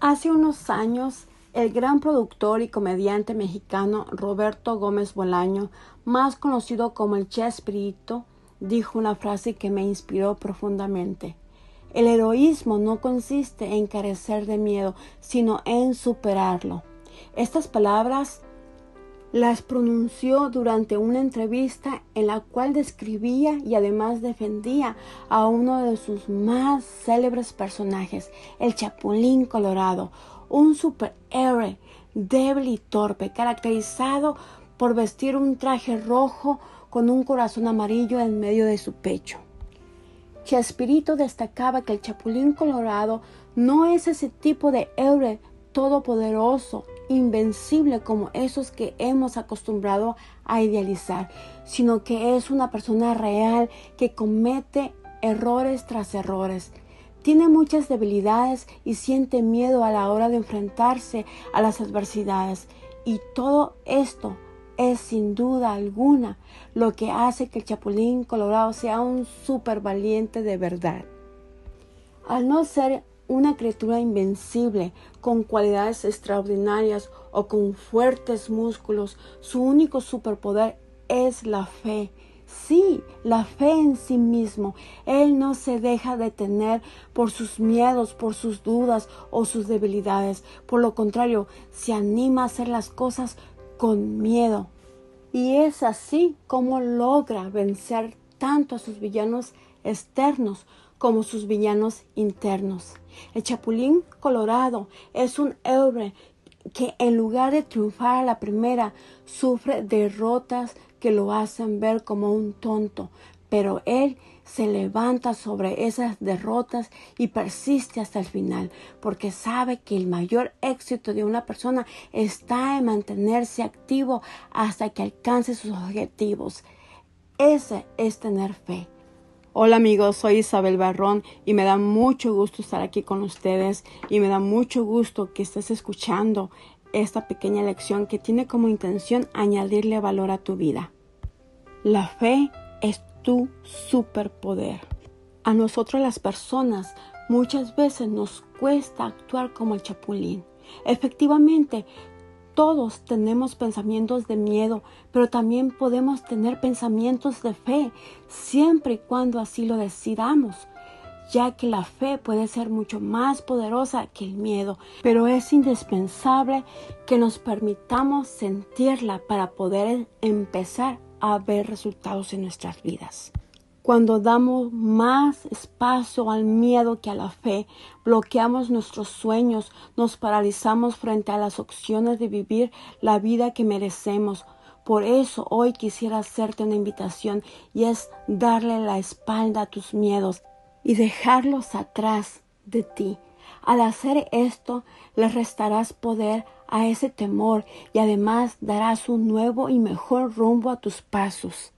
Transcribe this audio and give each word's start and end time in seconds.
Hace 0.00 0.30
unos 0.30 0.70
años, 0.70 1.26
el 1.52 1.72
gran 1.72 2.00
productor 2.00 2.62
y 2.62 2.68
comediante 2.68 3.32
mexicano 3.32 4.06
Roberto 4.10 4.78
Gómez 4.78 5.14
Bolaño, 5.14 5.70
más 6.04 6.36
conocido 6.36 6.94
como 6.94 7.16
el 7.16 7.28
Chespirito, 7.28 8.24
dijo 8.60 8.98
una 8.98 9.14
frase 9.14 9.54
que 9.54 9.70
me 9.70 9.82
inspiró 9.82 10.36
profundamente. 10.36 11.36
El 11.94 12.08
heroísmo 12.08 12.78
no 12.78 13.00
consiste 13.00 13.76
en 13.76 13.86
carecer 13.86 14.46
de 14.46 14.58
miedo, 14.58 14.94
sino 15.20 15.60
en 15.64 15.94
superarlo. 15.94 16.82
Estas 17.36 17.68
palabras 17.68 18.42
las 19.34 19.62
pronunció 19.62 20.48
durante 20.48 20.96
una 20.96 21.18
entrevista 21.18 22.04
en 22.14 22.28
la 22.28 22.38
cual 22.38 22.72
describía 22.72 23.58
y 23.58 23.74
además 23.74 24.22
defendía 24.22 24.94
a 25.28 25.48
uno 25.48 25.82
de 25.82 25.96
sus 25.96 26.28
más 26.28 26.84
célebres 26.84 27.52
personajes, 27.52 28.30
el 28.60 28.76
Chapulín 28.76 29.46
Colorado, 29.46 30.12
un 30.48 30.76
superhéroe 30.76 31.78
débil 32.14 32.68
y 32.68 32.78
torpe, 32.78 33.32
caracterizado 33.32 34.36
por 34.76 34.94
vestir 34.94 35.36
un 35.36 35.56
traje 35.56 36.00
rojo 36.00 36.60
con 36.88 37.10
un 37.10 37.24
corazón 37.24 37.66
amarillo 37.66 38.20
en 38.20 38.38
medio 38.38 38.66
de 38.66 38.78
su 38.78 38.92
pecho. 38.92 39.38
Chespirito 40.44 41.16
destacaba 41.16 41.82
que 41.82 41.94
el 41.94 42.00
Chapulín 42.00 42.52
Colorado 42.52 43.20
no 43.56 43.86
es 43.86 44.06
ese 44.06 44.28
tipo 44.28 44.70
de 44.70 44.90
héroe 44.96 45.40
todopoderoso, 45.72 46.84
invencible 47.08 48.00
como 48.00 48.30
esos 48.32 48.70
que 48.70 48.94
hemos 48.98 49.36
acostumbrado 49.36 50.16
a 50.44 50.62
idealizar, 50.62 51.30
sino 51.64 52.04
que 52.04 52.36
es 52.36 52.50
una 52.50 52.70
persona 52.70 53.14
real 53.14 53.70
que 53.96 54.14
comete 54.14 54.92
errores 55.22 55.86
tras 55.86 56.14
errores. 56.14 56.72
Tiene 57.22 57.48
muchas 57.48 57.88
debilidades 57.88 58.66
y 58.84 58.94
siente 58.94 59.42
miedo 59.42 59.84
a 59.84 59.90
la 59.90 60.10
hora 60.10 60.28
de 60.28 60.36
enfrentarse 60.36 61.24
a 61.54 61.62
las 61.62 61.80
adversidades. 61.80 62.68
Y 63.06 63.20
todo 63.34 63.76
esto 63.86 64.36
es 64.76 65.00
sin 65.00 65.34
duda 65.34 65.72
alguna 65.72 66.36
lo 66.74 66.92
que 66.92 67.10
hace 67.10 67.48
que 67.48 67.60
el 67.60 67.64
Chapulín 67.64 68.24
Colorado 68.24 68.72
sea 68.72 69.00
un 69.00 69.24
súper 69.24 69.80
valiente 69.80 70.42
de 70.42 70.56
verdad. 70.56 71.04
Al 72.28 72.48
no 72.48 72.64
ser 72.64 73.04
una 73.28 73.56
criatura 73.56 74.00
invencible, 74.00 74.92
con 75.20 75.42
cualidades 75.42 76.04
extraordinarias 76.04 77.10
o 77.32 77.46
con 77.46 77.74
fuertes 77.74 78.50
músculos, 78.50 79.16
su 79.40 79.62
único 79.62 80.00
superpoder 80.00 80.76
es 81.08 81.46
la 81.46 81.66
fe. 81.66 82.10
Sí, 82.46 83.02
la 83.24 83.44
fe 83.44 83.70
en 83.70 83.96
sí 83.96 84.18
mismo. 84.18 84.74
Él 85.06 85.38
no 85.38 85.54
se 85.54 85.80
deja 85.80 86.16
detener 86.16 86.82
por 87.12 87.30
sus 87.30 87.58
miedos, 87.58 88.14
por 88.14 88.34
sus 88.34 88.62
dudas 88.62 89.08
o 89.30 89.44
sus 89.44 89.66
debilidades. 89.66 90.44
Por 90.66 90.80
lo 90.80 90.94
contrario, 90.94 91.46
se 91.72 91.92
anima 91.92 92.42
a 92.42 92.46
hacer 92.46 92.68
las 92.68 92.90
cosas 92.90 93.36
con 93.78 94.18
miedo. 94.18 94.68
Y 95.32 95.56
es 95.56 95.82
así 95.82 96.36
como 96.46 96.80
logra 96.80 97.48
vencer 97.48 98.16
tanto 98.38 98.76
a 98.76 98.78
sus 98.78 99.00
villanos 99.00 99.52
externos 99.82 100.66
como 100.98 101.22
sus 101.22 101.46
villanos 101.46 102.02
internos. 102.14 102.94
El 103.34 103.42
Chapulín 103.42 104.02
Colorado 104.20 104.88
es 105.12 105.38
un 105.38 105.56
héroe 105.64 106.14
que 106.72 106.94
en 106.98 107.16
lugar 107.16 107.52
de 107.52 107.62
triunfar 107.62 108.22
a 108.22 108.24
la 108.24 108.40
primera, 108.40 108.94
sufre 109.26 109.82
derrotas 109.82 110.74
que 110.98 111.10
lo 111.10 111.32
hacen 111.32 111.80
ver 111.80 112.04
como 112.04 112.32
un 112.32 112.54
tonto, 112.54 113.10
pero 113.50 113.82
él 113.84 114.16
se 114.44 114.66
levanta 114.66 115.34
sobre 115.34 115.86
esas 115.86 116.16
derrotas 116.20 116.90
y 117.18 117.28
persiste 117.28 118.00
hasta 118.00 118.18
el 118.18 118.24
final, 118.24 118.70
porque 119.00 119.30
sabe 119.30 119.80
que 119.80 119.96
el 119.96 120.06
mayor 120.06 120.54
éxito 120.60 121.14
de 121.14 121.24
una 121.24 121.46
persona 121.46 121.86
está 122.12 122.78
en 122.78 122.86
mantenerse 122.86 123.62
activo 123.62 124.22
hasta 124.50 124.90
que 124.90 125.02
alcance 125.02 125.54
sus 125.54 125.72
objetivos. 125.72 126.64
Ese 127.38 127.84
es 127.96 128.18
tener 128.18 128.54
fe. 128.54 128.86
Hola 129.56 129.76
amigos, 129.76 130.16
soy 130.16 130.38
Isabel 130.38 130.78
Barrón 130.78 131.22
y 131.44 131.54
me 131.54 131.62
da 131.62 131.76
mucho 131.76 132.34
gusto 132.34 132.60
estar 132.60 132.80
aquí 132.82 133.04
con 133.04 133.22
ustedes 133.22 133.84
y 134.10 134.18
me 134.18 134.26
da 134.26 134.40
mucho 134.40 134.82
gusto 134.82 135.32
que 135.32 135.44
estés 135.44 135.70
escuchando 135.70 136.50
esta 136.92 137.28
pequeña 137.28 137.62
lección 137.62 138.08
que 138.08 138.18
tiene 138.18 138.48
como 138.48 138.68
intención 138.68 139.28
añadirle 139.32 140.00
valor 140.00 140.32
a 140.32 140.38
tu 140.38 140.56
vida. 140.56 140.90
La 141.84 142.08
fe 142.08 142.50
es 142.82 143.00
tu 143.22 143.48
superpoder. 143.62 144.80
A 145.44 145.54
nosotros 145.54 146.02
las 146.02 146.18
personas 146.18 146.96
muchas 147.28 147.76
veces 147.76 148.08
nos 148.08 148.42
cuesta 148.58 149.06
actuar 149.06 149.52
como 149.52 149.76
el 149.76 149.82
chapulín. 149.82 150.42
Efectivamente, 150.84 151.86
todos 152.54 153.00
tenemos 153.04 153.54
pensamientos 153.54 154.26
de 154.26 154.36
miedo, 154.36 154.82
pero 155.12 155.28
también 155.28 155.70
podemos 155.70 156.24
tener 156.24 156.60
pensamientos 156.60 157.42
de 157.42 157.54
fe, 157.54 157.92
siempre 158.28 158.94
y 158.94 158.98
cuando 158.98 159.40
así 159.40 159.66
lo 159.66 159.76
decidamos, 159.76 160.68
ya 161.32 161.56
que 161.56 161.66
la 161.66 161.84
fe 161.84 162.18
puede 162.18 162.46
ser 162.48 162.70
mucho 162.70 163.00
más 163.00 163.42
poderosa 163.42 164.06
que 164.06 164.24
el 164.24 164.34
miedo, 164.34 164.78
pero 165.02 165.26
es 165.26 165.52
indispensable 165.52 166.64
que 167.06 167.18
nos 167.18 167.38
permitamos 167.38 168.28
sentirla 168.28 169.20
para 169.26 169.50
poder 169.52 170.06
empezar 170.20 170.98
a 171.20 171.38
ver 171.38 171.66
resultados 171.66 172.32
en 172.32 172.42
nuestras 172.42 172.82
vidas. 172.82 173.32
Cuando 173.84 174.18
damos 174.18 174.72
más 174.72 175.44
espacio 175.44 176.30
al 176.30 176.44
miedo 176.44 177.02
que 177.02 177.10
a 177.10 177.14
la 177.14 177.28
fe, 177.28 177.66
bloqueamos 178.02 178.70
nuestros 178.70 179.08
sueños, 179.08 179.72
nos 179.94 180.16
paralizamos 180.16 180.96
frente 180.96 181.32
a 181.32 181.36
las 181.36 181.58
opciones 181.58 182.18
de 182.18 182.28
vivir 182.28 182.72
la 183.02 183.18
vida 183.18 183.52
que 183.52 183.62
merecemos. 183.62 184.46
Por 184.86 185.02
eso 185.02 185.46
hoy 185.50 185.74
quisiera 185.74 186.16
hacerte 186.16 186.62
una 186.62 186.76
invitación 186.76 187.42
y 187.74 187.84
es 187.84 188.08
darle 188.26 188.78
la 188.78 188.96
espalda 188.96 189.60
a 189.60 189.66
tus 189.66 189.92
miedos 189.92 190.42
y 190.82 190.94
dejarlos 190.94 191.74
atrás 191.74 192.40
de 192.64 192.84
ti. 192.84 193.18
Al 193.60 193.82
hacer 193.82 194.30
esto, 194.32 194.82
le 195.14 195.28
restarás 195.28 195.92
poder 195.92 196.46
a 196.68 196.86
ese 196.86 197.10
temor 197.10 197.66
y 197.92 197.98
además 197.98 198.56
darás 198.62 199.10
un 199.10 199.28
nuevo 199.28 199.68
y 199.68 199.78
mejor 199.78 200.34
rumbo 200.34 200.70
a 200.70 200.80
tus 200.80 201.02
pasos. 201.02 201.73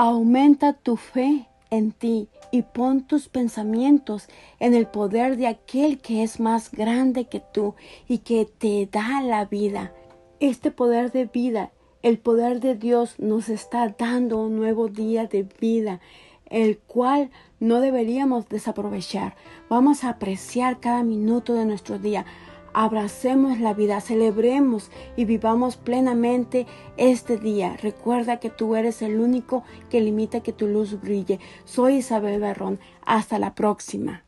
Aumenta 0.00 0.74
tu 0.74 0.94
fe 0.94 1.48
en 1.70 1.90
ti 1.90 2.28
y 2.52 2.62
pon 2.62 3.02
tus 3.02 3.28
pensamientos 3.28 4.28
en 4.60 4.74
el 4.74 4.86
poder 4.86 5.36
de 5.36 5.48
aquel 5.48 5.98
que 5.98 6.22
es 6.22 6.38
más 6.38 6.70
grande 6.70 7.24
que 7.24 7.40
tú 7.40 7.74
y 8.06 8.18
que 8.18 8.44
te 8.44 8.86
da 8.86 9.20
la 9.22 9.44
vida. 9.46 9.92
Este 10.38 10.70
poder 10.70 11.10
de 11.10 11.24
vida, 11.24 11.72
el 12.02 12.20
poder 12.20 12.60
de 12.60 12.76
Dios 12.76 13.18
nos 13.18 13.48
está 13.48 13.88
dando 13.88 14.40
un 14.40 14.54
nuevo 14.54 14.86
día 14.86 15.26
de 15.26 15.48
vida, 15.60 15.98
el 16.46 16.78
cual 16.78 17.30
no 17.58 17.80
deberíamos 17.80 18.48
desaprovechar. 18.48 19.34
Vamos 19.68 20.04
a 20.04 20.10
apreciar 20.10 20.78
cada 20.78 21.02
minuto 21.02 21.54
de 21.54 21.64
nuestro 21.64 21.98
día 21.98 22.24
abracemos 22.72 23.58
la 23.58 23.74
vida, 23.74 24.00
celebremos 24.00 24.90
y 25.16 25.24
vivamos 25.24 25.76
plenamente 25.76 26.66
este 26.96 27.36
día. 27.36 27.76
Recuerda 27.82 28.38
que 28.38 28.50
tú 28.50 28.76
eres 28.76 29.02
el 29.02 29.20
único 29.20 29.64
que 29.90 30.00
limita 30.00 30.40
que 30.40 30.52
tu 30.52 30.66
luz 30.66 31.00
brille. 31.00 31.40
Soy 31.64 31.96
Isabel 31.96 32.40
Barrón. 32.40 32.78
Hasta 33.04 33.38
la 33.38 33.54
próxima. 33.54 34.24